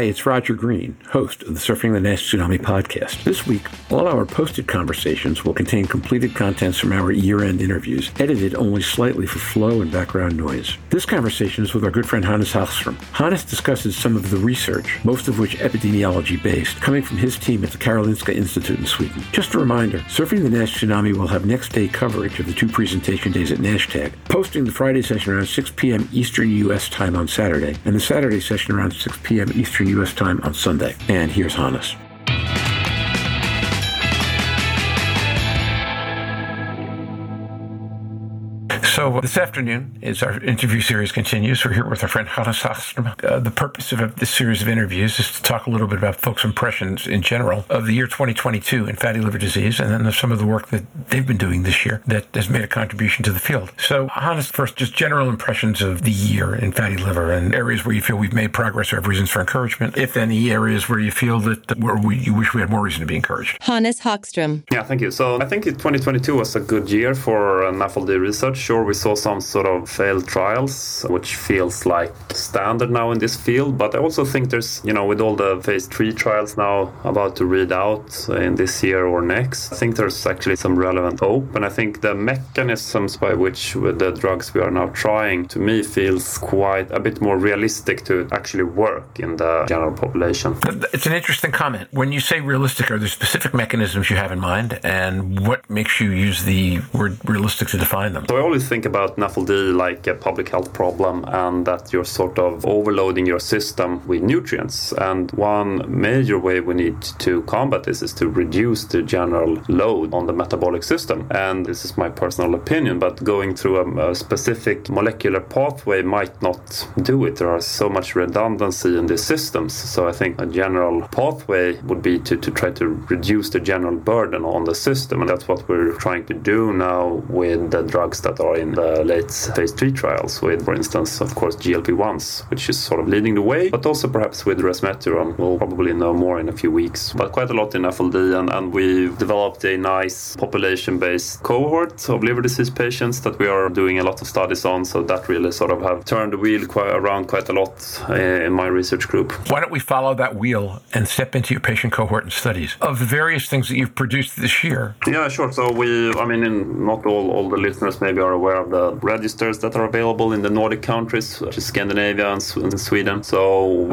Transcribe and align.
Hi, 0.00 0.06
it's 0.06 0.24
Roger 0.24 0.54
Green, 0.54 0.96
host 1.10 1.42
of 1.42 1.48
the 1.48 1.60
Surfing 1.60 1.92
the 1.92 2.00
Nash 2.00 2.32
Tsunami 2.32 2.58
podcast. 2.58 3.22
This 3.22 3.46
week, 3.46 3.68
all 3.92 4.08
our 4.08 4.24
posted 4.24 4.66
conversations 4.66 5.44
will 5.44 5.52
contain 5.52 5.84
completed 5.84 6.34
contents 6.34 6.78
from 6.78 6.92
our 6.92 7.12
year 7.12 7.44
end 7.44 7.60
interviews, 7.60 8.10
edited 8.18 8.54
only 8.54 8.80
slightly 8.80 9.26
for 9.26 9.40
flow 9.40 9.82
and 9.82 9.92
background 9.92 10.38
noise. 10.38 10.78
This 10.88 11.04
conversation 11.04 11.64
is 11.64 11.74
with 11.74 11.84
our 11.84 11.90
good 11.90 12.08
friend 12.08 12.24
Hannes 12.24 12.50
Hagström. 12.50 12.98
Hannes 13.12 13.44
discusses 13.44 13.94
some 13.94 14.16
of 14.16 14.30
the 14.30 14.38
research, 14.38 15.04
most 15.04 15.28
of 15.28 15.38
which 15.38 15.58
epidemiology 15.58 16.42
based, 16.42 16.80
coming 16.80 17.02
from 17.02 17.18
his 17.18 17.38
team 17.38 17.62
at 17.62 17.70
the 17.70 17.76
Karolinska 17.76 18.34
Institute 18.34 18.78
in 18.78 18.86
Sweden. 18.86 19.22
Just 19.32 19.52
a 19.52 19.58
reminder 19.58 19.98
Surfing 20.08 20.42
the 20.42 20.48
Nash 20.48 20.80
Tsunami 20.80 21.14
will 21.14 21.26
have 21.26 21.44
next 21.44 21.72
day 21.72 21.88
coverage 21.88 22.40
of 22.40 22.46
the 22.46 22.54
two 22.54 22.68
presentation 22.68 23.32
days 23.32 23.52
at 23.52 23.58
NASHTAG, 23.58 24.14
posting 24.30 24.64
the 24.64 24.72
Friday 24.72 25.02
session 25.02 25.34
around 25.34 25.48
6 25.48 25.72
p.m. 25.76 26.08
Eastern 26.10 26.48
U.S. 26.48 26.88
time 26.88 27.14
on 27.16 27.28
Saturday, 27.28 27.76
and 27.84 27.94
the 27.94 28.00
Saturday 28.00 28.40
session 28.40 28.74
around 28.74 28.92
6 28.94 29.18
p.m. 29.24 29.50
Eastern 29.54 29.89
U.S. 29.90 30.14
time 30.14 30.40
on 30.42 30.54
Sunday. 30.54 30.96
And 31.08 31.30
here's 31.30 31.54
Hannes. 31.54 31.96
So 38.84 39.20
this 39.20 39.36
afternoon, 39.36 39.98
as 40.02 40.22
our 40.22 40.42
interview 40.42 40.80
series 40.80 41.12
continues, 41.12 41.64
we're 41.64 41.72
here 41.72 41.88
with 41.88 42.02
our 42.02 42.08
friend 42.08 42.28
Hannes 42.28 42.60
Hagström. 42.60 43.24
Uh, 43.24 43.38
the 43.38 43.50
purpose 43.50 43.92
of 43.92 44.16
this 44.16 44.30
series 44.30 44.62
of 44.62 44.68
interviews 44.68 45.18
is 45.18 45.32
to 45.32 45.42
talk 45.42 45.66
a 45.66 45.70
little 45.70 45.86
bit 45.86 45.98
about 45.98 46.16
folks' 46.16 46.44
impressions 46.44 47.06
in 47.06 47.22
general 47.22 47.64
of 47.68 47.86
the 47.86 47.92
year 47.92 48.06
2022 48.06 48.86
in 48.86 48.96
fatty 48.96 49.20
liver 49.20 49.38
disease, 49.38 49.80
and 49.80 49.90
then 49.90 50.12
some 50.12 50.32
of 50.32 50.38
the 50.38 50.46
work 50.46 50.68
that 50.68 50.82
they've 51.10 51.26
been 51.26 51.36
doing 51.36 51.62
this 51.62 51.84
year 51.84 52.02
that 52.06 52.26
has 52.34 52.48
made 52.48 52.62
a 52.62 52.66
contribution 52.66 53.22
to 53.24 53.32
the 53.32 53.38
field. 53.38 53.72
So, 53.78 54.08
Hannes, 54.08 54.48
first, 54.48 54.76
just 54.76 54.94
general 54.94 55.28
impressions 55.28 55.82
of 55.82 56.02
the 56.02 56.10
year 56.10 56.54
in 56.54 56.72
fatty 56.72 56.96
liver 56.96 57.32
and 57.32 57.54
areas 57.54 57.84
where 57.84 57.94
you 57.94 58.02
feel 58.02 58.16
we've 58.16 58.32
made 58.32 58.52
progress 58.52 58.92
or 58.92 58.96
have 58.96 59.06
reasons 59.06 59.30
for 59.30 59.40
encouragement, 59.40 59.96
if 59.96 60.16
any 60.16 60.50
areas 60.50 60.88
where 60.88 61.00
you 61.00 61.10
feel 61.10 61.38
that 61.40 61.78
where 61.78 61.96
we, 61.96 62.18
you 62.18 62.34
wish 62.34 62.54
we 62.54 62.60
had 62.60 62.70
more 62.70 62.82
reason 62.82 63.00
to 63.00 63.06
be 63.06 63.16
encouraged. 63.16 63.56
Hannes 63.62 64.00
Hagström. 64.00 64.64
Yeah, 64.72 64.82
thank 64.82 65.00
you. 65.00 65.10
So 65.10 65.40
I 65.40 65.46
think 65.46 65.64
2022 65.64 66.34
was 66.34 66.56
a 66.56 66.60
good 66.60 66.90
year 66.90 67.14
for 67.14 67.64
uh, 67.64 67.72
NAFLD 67.72 68.20
research. 68.20 68.69
Sure, 68.70 68.84
we 68.84 68.94
saw 68.94 69.16
some 69.16 69.40
sort 69.40 69.66
of 69.66 69.90
failed 69.90 70.28
trials, 70.28 71.04
which 71.10 71.34
feels 71.34 71.86
like 71.86 72.14
standard 72.32 72.88
now 72.88 73.10
in 73.10 73.18
this 73.18 73.34
field. 73.34 73.76
But 73.76 73.96
I 73.96 73.98
also 73.98 74.24
think 74.24 74.50
there's, 74.50 74.80
you 74.84 74.92
know, 74.92 75.04
with 75.04 75.20
all 75.20 75.34
the 75.34 75.60
phase 75.60 75.88
three 75.88 76.12
trials 76.12 76.56
now 76.56 76.92
about 77.02 77.34
to 77.38 77.46
read 77.46 77.72
out 77.72 78.28
in 78.28 78.54
this 78.54 78.80
year 78.84 79.06
or 79.06 79.22
next, 79.22 79.72
I 79.72 79.74
think 79.74 79.96
there's 79.96 80.24
actually 80.24 80.54
some 80.54 80.78
relevant 80.78 81.18
hope. 81.18 81.52
And 81.56 81.64
I 81.66 81.68
think 81.68 82.00
the 82.00 82.14
mechanisms 82.14 83.16
by 83.16 83.34
which 83.34 83.72
the 83.72 84.16
drugs 84.16 84.54
we 84.54 84.60
are 84.60 84.70
now 84.70 84.86
trying, 84.90 85.48
to 85.48 85.58
me, 85.58 85.82
feels 85.82 86.38
quite 86.38 86.92
a 86.92 87.00
bit 87.00 87.20
more 87.20 87.38
realistic 87.38 88.04
to 88.04 88.28
actually 88.30 88.62
work 88.62 89.18
in 89.18 89.34
the 89.34 89.64
general 89.66 89.94
population. 89.96 90.56
It's 90.92 91.06
an 91.06 91.12
interesting 91.12 91.50
comment. 91.50 91.88
When 91.90 92.12
you 92.12 92.20
say 92.20 92.40
realistic, 92.40 92.88
are 92.92 92.98
there 93.00 93.08
specific 93.08 93.52
mechanisms 93.52 94.10
you 94.10 94.16
have 94.16 94.30
in 94.30 94.38
mind, 94.38 94.78
and 94.84 95.44
what 95.44 95.68
makes 95.68 96.00
you 96.00 96.12
use 96.12 96.44
the 96.44 96.82
word 96.92 97.18
realistic 97.28 97.66
to 97.70 97.76
define 97.76 98.12
them? 98.12 98.26
So 98.28 98.36
I 98.36 98.40
always 98.40 98.59
think 98.60 98.84
about 98.84 99.16
NAFLD 99.16 99.74
like 99.74 100.06
a 100.06 100.14
public 100.14 100.48
health 100.48 100.72
problem 100.72 101.24
and 101.28 101.66
that 101.66 101.92
you're 101.92 102.04
sort 102.04 102.38
of 102.38 102.64
overloading 102.64 103.26
your 103.26 103.40
system 103.40 104.06
with 104.06 104.22
nutrients. 104.22 104.92
And 104.92 105.30
one 105.32 105.84
major 105.88 106.38
way 106.38 106.60
we 106.60 106.74
need 106.74 107.02
to 107.20 107.42
combat 107.42 107.84
this 107.84 108.02
is 108.02 108.12
to 108.14 108.28
reduce 108.28 108.84
the 108.84 109.02
general 109.02 109.62
load 109.68 110.14
on 110.14 110.26
the 110.26 110.32
metabolic 110.32 110.82
system. 110.82 111.26
And 111.30 111.66
this 111.66 111.84
is 111.84 111.96
my 111.96 112.08
personal 112.08 112.54
opinion, 112.54 112.98
but 112.98 113.22
going 113.24 113.56
through 113.56 113.76
a, 113.78 114.10
a 114.10 114.14
specific 114.14 114.88
molecular 114.88 115.40
pathway 115.40 116.02
might 116.02 116.40
not 116.42 116.86
do 117.02 117.24
it. 117.24 117.36
There 117.36 117.50
are 117.50 117.60
so 117.60 117.88
much 117.88 118.14
redundancy 118.14 118.98
in 118.98 119.06
these 119.06 119.24
systems. 119.24 119.72
So 119.72 120.08
I 120.08 120.12
think 120.12 120.40
a 120.40 120.46
general 120.46 121.02
pathway 121.08 121.80
would 121.82 122.02
be 122.02 122.18
to, 122.20 122.36
to 122.36 122.50
try 122.50 122.70
to 122.72 122.88
reduce 122.88 123.50
the 123.50 123.60
general 123.60 123.96
burden 123.96 124.44
on 124.44 124.64
the 124.64 124.74
system. 124.74 125.20
And 125.20 125.28
that's 125.28 125.48
what 125.48 125.68
we're 125.68 125.94
trying 125.96 126.26
to 126.26 126.34
do 126.34 126.72
now 126.72 127.22
with 127.28 127.70
the 127.70 127.82
drugs 127.82 128.20
that 128.22 128.40
are 128.40 128.49
in 128.56 128.72
the 128.72 129.04
late 129.04 129.30
phase 129.30 129.72
three 129.72 129.92
trials 129.92 130.42
with, 130.42 130.64
for 130.64 130.74
instance, 130.74 131.20
of 131.20 131.34
course, 131.34 131.56
GLP-1s, 131.56 132.48
which 132.50 132.68
is 132.68 132.78
sort 132.78 133.00
of 133.00 133.08
leading 133.08 133.34
the 133.34 133.42
way, 133.42 133.68
but 133.68 133.86
also 133.86 134.08
perhaps 134.08 134.44
with 134.44 134.60
resmetirom. 134.60 135.36
We'll 135.38 135.58
probably 135.58 135.92
know 135.92 136.12
more 136.12 136.40
in 136.40 136.48
a 136.48 136.52
few 136.52 136.70
weeks, 136.70 137.12
but 137.12 137.32
quite 137.32 137.50
a 137.50 137.54
lot 137.54 137.74
in 137.74 137.82
FLD. 137.82 138.38
And, 138.38 138.50
and 138.50 138.72
we've 138.72 139.16
developed 139.18 139.64
a 139.64 139.76
nice 139.76 140.36
population-based 140.36 141.42
cohort 141.42 142.08
of 142.08 142.22
liver 142.22 142.42
disease 142.42 142.70
patients 142.70 143.20
that 143.22 143.38
we 143.38 143.46
are 143.46 143.68
doing 143.68 143.98
a 143.98 144.02
lot 144.02 144.20
of 144.20 144.26
studies 144.26 144.64
on. 144.64 144.84
So 144.84 145.02
that 145.02 145.28
really 145.28 145.52
sort 145.52 145.70
of 145.70 145.82
have 145.82 146.04
turned 146.04 146.32
the 146.32 146.38
wheel 146.38 146.66
quite 146.66 146.94
around 146.94 147.26
quite 147.28 147.48
a 147.48 147.52
lot 147.52 148.02
eh, 148.08 148.46
in 148.46 148.52
my 148.52 148.66
research 148.66 149.08
group. 149.08 149.32
Why 149.50 149.60
don't 149.60 149.72
we 149.72 149.80
follow 149.80 150.14
that 150.14 150.36
wheel 150.36 150.82
and 150.94 151.06
step 151.06 151.34
into 151.34 151.54
your 151.54 151.60
patient 151.60 151.92
cohort 151.92 152.24
and 152.24 152.32
studies 152.32 152.76
of 152.80 152.98
the 152.98 153.04
various 153.04 153.48
things 153.48 153.68
that 153.68 153.76
you've 153.76 153.94
produced 153.94 154.36
this 154.36 154.64
year? 154.64 154.94
Yeah, 155.06 155.28
sure. 155.28 155.52
So 155.52 155.72
we, 155.72 156.12
I 156.14 156.24
mean, 156.24 156.42
in, 156.42 156.84
not 156.86 157.06
all, 157.06 157.30
all 157.30 157.48
the 157.48 157.56
listeners 157.56 158.00
maybe 158.00 158.20
are 158.20 158.32
aware 158.40 158.60
of 158.64 158.68
the 158.76 158.86
registers 159.14 159.56
that 159.62 159.72
are 159.78 159.86
available 159.92 160.28
in 160.36 160.40
the 160.46 160.52
Nordic 160.60 160.82
countries, 160.94 161.26
such 161.42 161.56
as 161.60 161.64
Scandinavia 161.72 162.26
and 162.32 162.42
Sweden. 162.88 163.18
So 163.22 163.40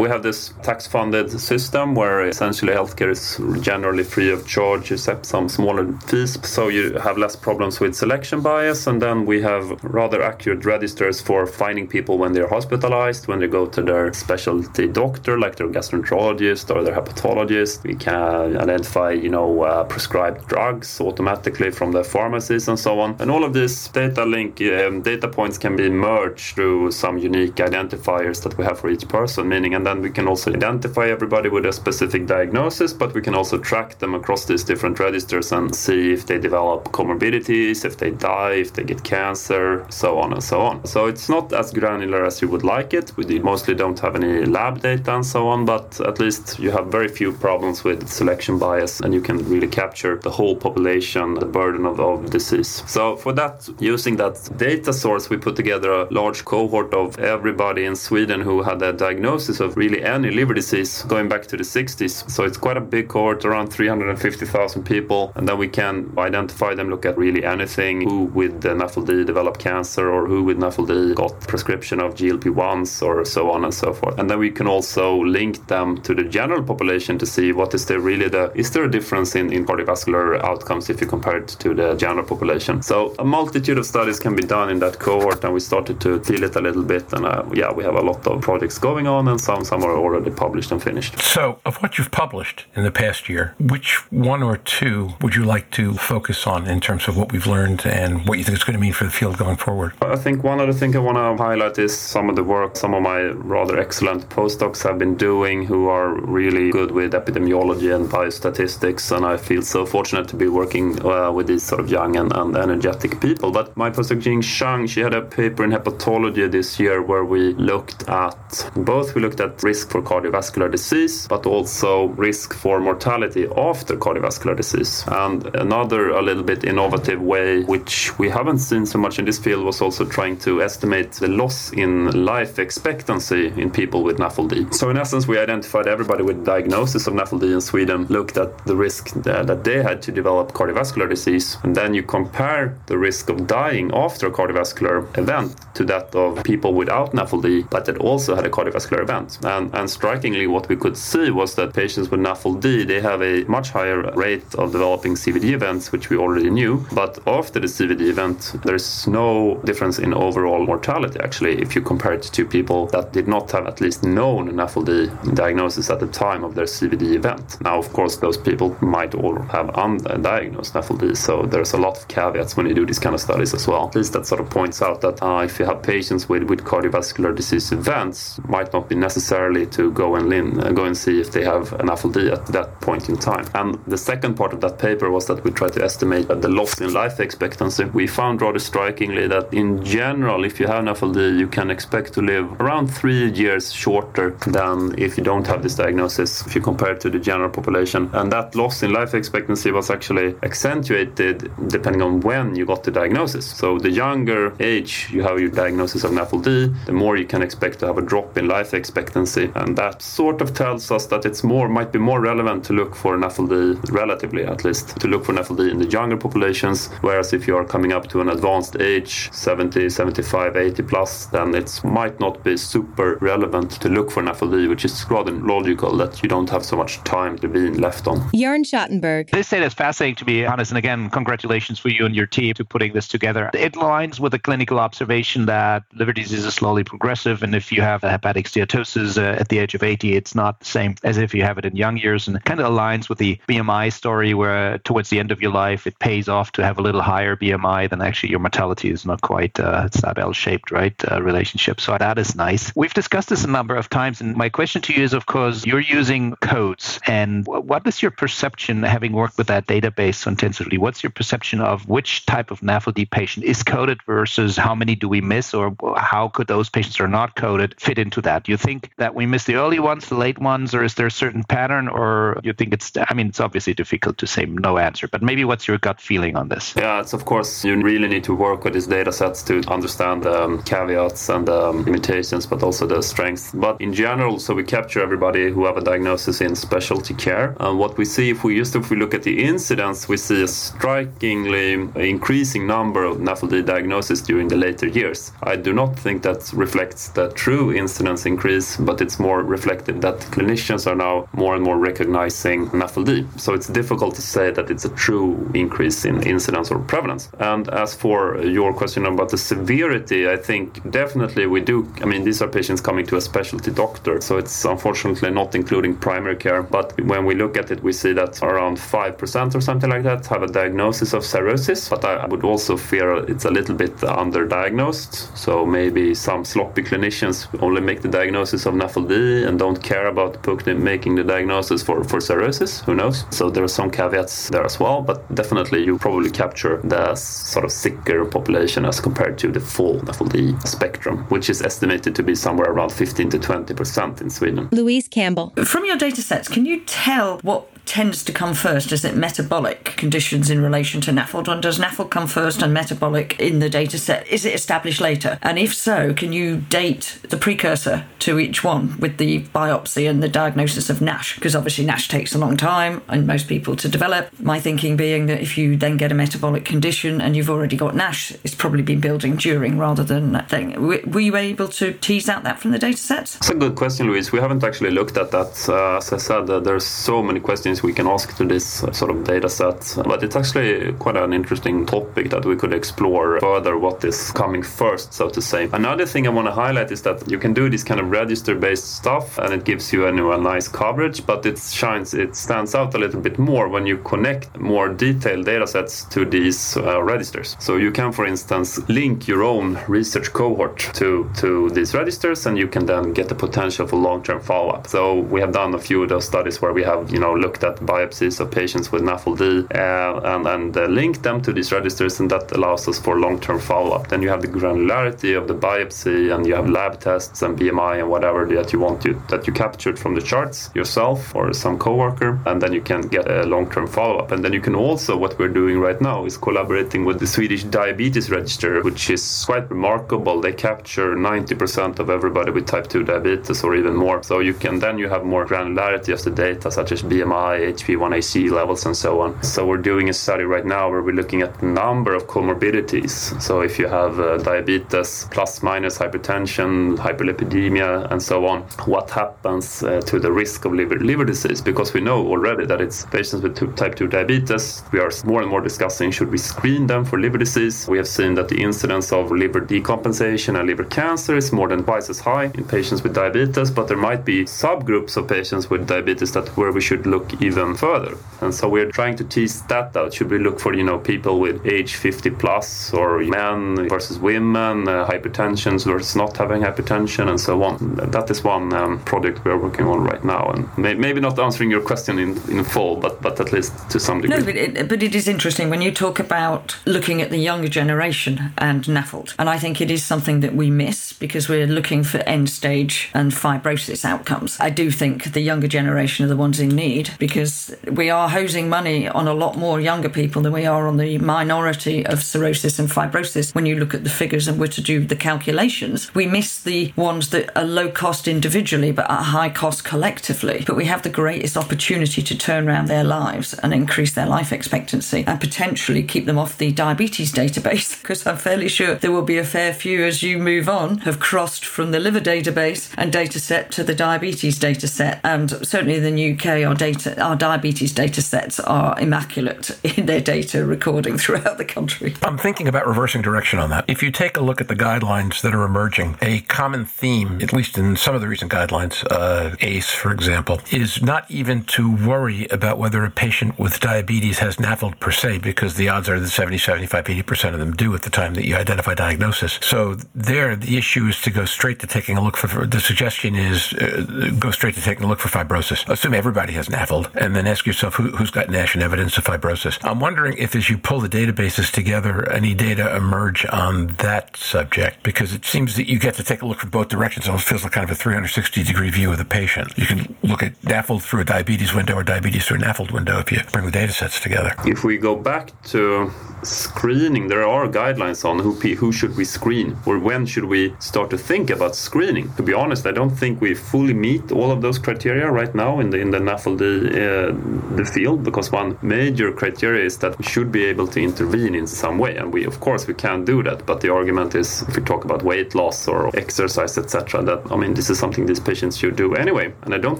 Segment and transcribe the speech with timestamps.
[0.01, 3.23] we have this tax-funded system where essentially healthcare is
[3.69, 6.31] generally free of charge, except some smaller fees.
[6.55, 11.17] So you have less problems with selection bias, and then we have rather accurate registers
[11.27, 15.71] for finding people when they're hospitalized, when they go to their specialty doctor, like their
[15.77, 17.83] gastroenterologist or their hepatologist.
[17.83, 23.15] We can identify, you know, uh, prescribed drugs automatically from the pharmacies and so on.
[23.19, 27.55] And all of this data link um, data points can be merged through some unique
[27.55, 31.49] identifiers that we have for each person, meaning, and then we can also identify everybody
[31.49, 35.75] with a specific diagnosis, but we can also track them across these different registers and
[35.75, 40.43] see if they develop comorbidities, if they die, if they get cancer, so on and
[40.43, 40.85] so on.
[40.85, 43.11] So it's not as granular as you would like it.
[43.17, 46.87] We mostly don't have any lab data and so on, but at least you have
[46.87, 51.51] very few problems with selection bias and you can really capture the whole population, the
[51.59, 52.83] burden of, of disease.
[52.87, 57.85] So for that, using that data source, we put together a large cohort of everybody
[57.85, 61.63] in Sweden who had a diagnosis of really any liver disease going back to the
[61.63, 62.29] 60s.
[62.29, 65.31] So it's quite a big cohort, around 350,000 people.
[65.35, 70.09] And then we can identify them, look at really anything, who with NAFLD developed cancer
[70.09, 74.17] or who with NAFLD got prescription of GLP-1s or so on and so forth.
[74.19, 77.85] And then we can also link them to the general population to see what is
[77.85, 81.47] there really the, is there a difference in, in cardiovascular outcomes if you compare it
[81.47, 82.81] to the general population?
[82.81, 86.19] So a multitude of studies can be done in that cohort and we started to
[86.21, 87.11] feel it a little bit.
[87.13, 89.97] And uh, yeah, we have a lot of projects going on and some, some are
[89.97, 91.19] already published and finished.
[91.19, 95.43] So of what you've published in the past year, which one or two would you
[95.43, 98.63] like to focus on in terms of what we've learned and what you think it's
[98.63, 99.93] going to mean for the field going forward?
[100.01, 102.93] I think one other thing I want to highlight is some of the work some
[102.93, 108.07] of my rather excellent postdocs have been doing who are really good with epidemiology and
[108.07, 109.15] biostatistics.
[109.15, 112.31] And I feel so fortunate to be working uh, with these sort of young and,
[112.33, 113.51] and energetic people.
[113.51, 117.53] But my postdoc Ying Shang, she had a paper in hepatology this year where we
[117.55, 118.37] looked at
[118.75, 124.55] both we looked at risk for cardiovascular disease, but also risk for mortality after cardiovascular
[124.55, 125.03] disease.
[125.07, 129.39] And another a little bit innovative way, which we haven't seen so much in this
[129.39, 134.75] field, was also trying to estimate the loss in life expectancy in people with NAFLD.
[134.75, 138.75] So in essence, we identified everybody with diagnosis of NAFLD in Sweden, looked at the
[138.75, 143.47] risk that they had to develop cardiovascular disease, and then you compare the risk of
[143.47, 148.45] dying after a cardiovascular event to that of people without NAFLD, but that also had
[148.45, 149.39] a cardiovascular event.
[149.43, 153.43] And, and strikingly, what we could see was that patients with NAFLD, they have a
[153.45, 156.85] much higher rate of developing CVD events, which we already knew.
[156.93, 162.13] But after the CVD event, there's no difference in overall mortality, actually, if you compare
[162.13, 166.43] it to people that did not have at least known NAFLD diagnosis at the time
[166.43, 167.59] of their CVD event.
[167.61, 172.07] Now, of course, those people might all have undiagnosed NAFLD, so there's a lot of
[172.07, 173.76] caveats when you do these kind of studies as well.
[173.85, 176.63] At least that sort of points out that uh, if you have patients with, with
[176.63, 181.19] cardiovascular disease events, might not be necessarily to go and lin, uh, go and see
[181.19, 183.45] if they have NAFLD at that point in time.
[183.53, 186.79] And the second part of that paper was that we tried to estimate the loss
[186.81, 187.85] in life expectancy.
[187.85, 192.21] We found rather strikingly that in general, if you have NAFLD, you can expect to
[192.21, 196.93] live around three years shorter than if you don't have this diagnosis, if you compare
[196.93, 198.09] it to the general population.
[198.13, 202.91] And that loss in life expectancy was actually accentuated depending on when you got the
[202.91, 203.45] diagnosis.
[203.45, 207.79] So the younger age you have your diagnosis of NAFLD, the more you can expect
[207.79, 209.51] to have a drop in life expectancy.
[209.55, 212.95] And that sort of tells us that it's more might be more relevant to look
[212.95, 216.87] for NAFLD relatively at least to look for NAFLD in the younger populations.
[217.01, 221.55] Whereas if you are coming up to an advanced age, 70, 75, 80 plus, then
[221.55, 226.21] it might not be super relevant to look for NAFLD, which is rather logical that
[226.23, 228.19] you don't have so much time to be left on.
[228.31, 229.31] Jörn Schattenberg.
[229.31, 232.53] This data is fascinating to me, Hannes, and again, congratulations for you and your team
[232.55, 233.49] to putting this together.
[233.57, 237.81] It aligns with the clinical observation that liver disease is slowly progressive, and if you
[237.81, 241.17] have a hepatic steatosis uh, at the age of 80, it's not the same as
[241.17, 244.33] if you have it in young years, and kind of aligns with the BMI story
[244.33, 247.35] where towards the end of your life, it pays off to have a little higher
[247.35, 251.81] BMI than actually your mortality is not quite, uh, it's that L-shaped, right, uh, relationship.
[251.81, 252.71] So that is nice.
[252.75, 255.65] We've discussed this a number of times, and my question to you is, of course,
[255.65, 260.77] you're using codes, and what is your perception, having worked with that database so intensively,
[260.77, 265.07] what's your perception of which type of NAFLD patient is coded versus how many do
[265.07, 268.43] we miss, or how could those patients who are not coded fit into that?
[268.43, 271.07] Do you think that we miss the early ones, the late ones, or is there
[271.07, 274.77] a certain pattern, or you think it's, I mean, it's obviously difficult to say no
[274.77, 276.75] answer, but maybe what's your gut feeling on this?
[276.75, 280.23] Yeah, it's of course, you really need to work with these data sets to understand
[280.23, 283.51] the um, caveats and the um, limitations, but also the strengths.
[283.53, 287.55] But in general, so we capture everybody who have a diagnosis in specialty care.
[287.59, 290.43] And what we see if we just if we look at the incidence, we see
[290.43, 295.31] a strikingly increasing number of NAFLD diagnosis during the later years.
[295.43, 300.19] I do not think that reflects the true incidence increase, but it's more reflective that
[300.35, 303.39] clinicians are now more and more recognizing NAFLD.
[303.39, 307.29] So it's difficult to say that it's a true increase in incidence or prevalence.
[307.39, 311.91] And as for your question about the severity, I think definitely we do.
[312.01, 315.95] I mean, these are patients coming to a specialty doctor, so it's unfortunately not including
[315.95, 316.63] primary care.
[316.63, 320.25] But when we look at it, we see that around 5% or something like that
[320.27, 321.89] have a diagnosis of cirrhosis.
[321.89, 325.37] But I would also fear it's a little bit underdiagnosed.
[325.37, 330.45] So maybe some sloppy clinicians only make the diagnosis of NAFLD and don't care about
[330.65, 332.81] making the diagnosis for, for cirrhosis.
[332.81, 333.25] Who knows?
[333.29, 337.65] So there are some caveats there as well, but definitely you probably capture the sort
[337.65, 342.35] of sicker population as compared to the full NAFLD spectrum, which is estimated to be
[342.35, 344.69] somewhere around 15 to 20 percent in Sweden.
[344.71, 345.53] Louise Campbell.
[345.65, 348.91] From your data sets, can you tell what tends to come first?
[348.91, 351.47] Is it metabolic conditions in relation to NAFLD?
[351.47, 354.27] And does NAFLD come first and metabolic in the data set?
[354.27, 355.39] Is it established later?
[355.41, 360.21] And if so, can you date the precursor to each one with the biopsy and
[360.21, 361.35] the diagnosis of NASH?
[361.35, 364.29] Because obviously NASH takes a long time and most people to develop.
[364.39, 367.95] My thinking being that if you then get a metabolic condition and you've already got
[367.95, 370.85] NASH, it's probably been building during rather than that thing.
[370.85, 373.37] Were you able to tease out that from the data sets?
[373.37, 374.31] It's a good question, Louise.
[374.31, 375.69] We haven't actually looked at that.
[375.69, 378.91] Uh, as I said, uh, there's so many questions we can ask to this uh,
[378.91, 379.95] sort of data set.
[380.05, 384.63] But it's actually quite an interesting topic that we could explore further what is coming
[384.63, 385.69] first, so to say.
[385.73, 388.55] Another thing I want to highlight is that you can do this kind of register
[388.55, 392.35] based stuff and it gives you a, new, a nice coverage, but it shines, it
[392.35, 396.77] stands out a little bit more when you connect more detailed data sets to these
[396.77, 397.55] uh, registers.
[397.59, 402.57] So you can, for instance, link your own research cohort to, to these registers and
[402.57, 404.87] you can then get the potential for long term follow up.
[404.87, 407.63] So we have done a few of those studies where we have, you know, looked
[407.63, 411.71] at at biopsies of patients with NAFLD uh, and, and uh, link them to these
[411.71, 414.07] registers, and that allows us for long-term follow-up.
[414.07, 417.99] Then you have the granularity of the biopsy, and you have lab tests and BMI
[417.99, 421.77] and whatever that you want to that you captured from the charts yourself or some
[421.77, 424.31] coworker, and then you can get a long-term follow-up.
[424.31, 427.63] And then you can also what we're doing right now is collaborating with the Swedish
[427.63, 430.41] Diabetes Register, which is quite remarkable.
[430.41, 434.23] They capture 90% of everybody with type 2 diabetes or even more.
[434.23, 438.51] So you can then you have more granularity of the data, such as BMI, HbA1c
[438.51, 439.41] levels, and so on.
[439.43, 443.41] So we're doing a study right now where we're looking at the number of comorbidities.
[443.41, 449.83] So if you have uh, diabetes plus minus hypertension, hyperlipidemia, and so on, what happens
[449.83, 451.61] uh, to the risk of liver liver disease?
[451.61, 454.83] Because we know already that it's patients with type 2 diabetes.
[454.91, 457.87] We are more and more discussing should we screen them for liver disease.
[457.87, 461.83] We have seen that the incidence of liver decompensation and liver cancer is more than
[461.83, 465.87] twice as high in patients with diabetes, but there might be subgroups of patients with
[465.87, 468.15] diabetes that where we should look even further.
[468.41, 470.13] And so we're trying to tease that out.
[470.13, 474.87] Should we look for you know people with age 50 plus or men versus women,
[474.87, 477.95] uh, hypertension versus not having hypertension, and so on.
[477.95, 481.71] That is one um, project we're working on right now, and may- maybe not answering
[481.71, 484.37] your question in, in full, but but at least to some degree.
[484.37, 487.67] No, but it, but it is interesting when you talk about looking at the younger
[487.67, 492.03] generation and NAFLD, and I think it is something that we miss because we're looking
[492.03, 494.57] for end stage and fibrosis outcomes.
[494.59, 498.69] I do think the younger generation are the ones in need because we are hosing
[498.69, 502.79] money on a lot more younger people than we are on the minority of cirrhosis
[502.79, 503.53] and fibrosis.
[503.53, 506.93] When you look at the figures and we're to do the calculations, we miss the
[506.95, 510.63] ones that are low cost individually but are high cost collectively.
[510.65, 514.53] But we have the greatest opportunity to turn around their lives and increase their life
[514.53, 519.21] expectancy and potentially keep them off the diabetes database because I'm fairly sure there will
[519.21, 523.11] be a fair few as you move on have crossed from the liver database and
[523.11, 525.19] data set to the diabetes data set.
[525.25, 530.21] And certainly in the UK, our data, our diabetes data sets are immaculate in their
[530.21, 532.15] data recording throughout the country.
[532.23, 533.85] I'm thinking about reversing direction on that.
[533.87, 537.53] If you take a look at the guidelines that are emerging, a common theme, at
[537.53, 541.95] least in some of the recent guidelines, uh, ACE, for example, is not even to
[542.05, 546.19] worry about whether a patient with diabetes has NAFLD per se, because the odds are
[546.19, 549.59] that 70, 75, 80% of them do at the time that you identify diagnosis.
[549.61, 553.35] So there, the issue is to go straight to taking a look for, the suggestion
[553.35, 555.87] is uh, go straight to taking a look for fibrosis.
[555.89, 559.23] Assume everybody has NAFLD, and then ask yourself who, who's got NASH and evidence of
[559.23, 559.77] fibrosis.
[559.83, 565.03] I'm wondering if as you pull the databases together, any data emerge on that subject,
[565.03, 567.25] because it seems that you get to take a look from both directions.
[567.25, 569.73] It almost feels like kind of a 360 degree view of the patient.
[569.77, 573.19] You can look at NAFLD through a diabetes window or diabetes through a NAFLD window
[573.19, 574.53] if you bring the data sets together.
[574.65, 576.11] If we go back to
[576.43, 581.09] screening, there are guidelines on who who should we screen or when should we start
[581.09, 582.31] to think about screening.
[582.35, 585.79] To be honest, I don't think we fully meet all of those criteria right now
[585.79, 587.31] in the in the NAFLD uh, uh,
[587.75, 591.67] the field because one major criteria is that we should be able to intervene in
[591.67, 593.65] some way, and we of course we can do that.
[593.65, 597.55] But the argument is if we talk about weight loss or exercise, etc., that I
[597.55, 599.99] mean this is something these patients should do anyway, and I don't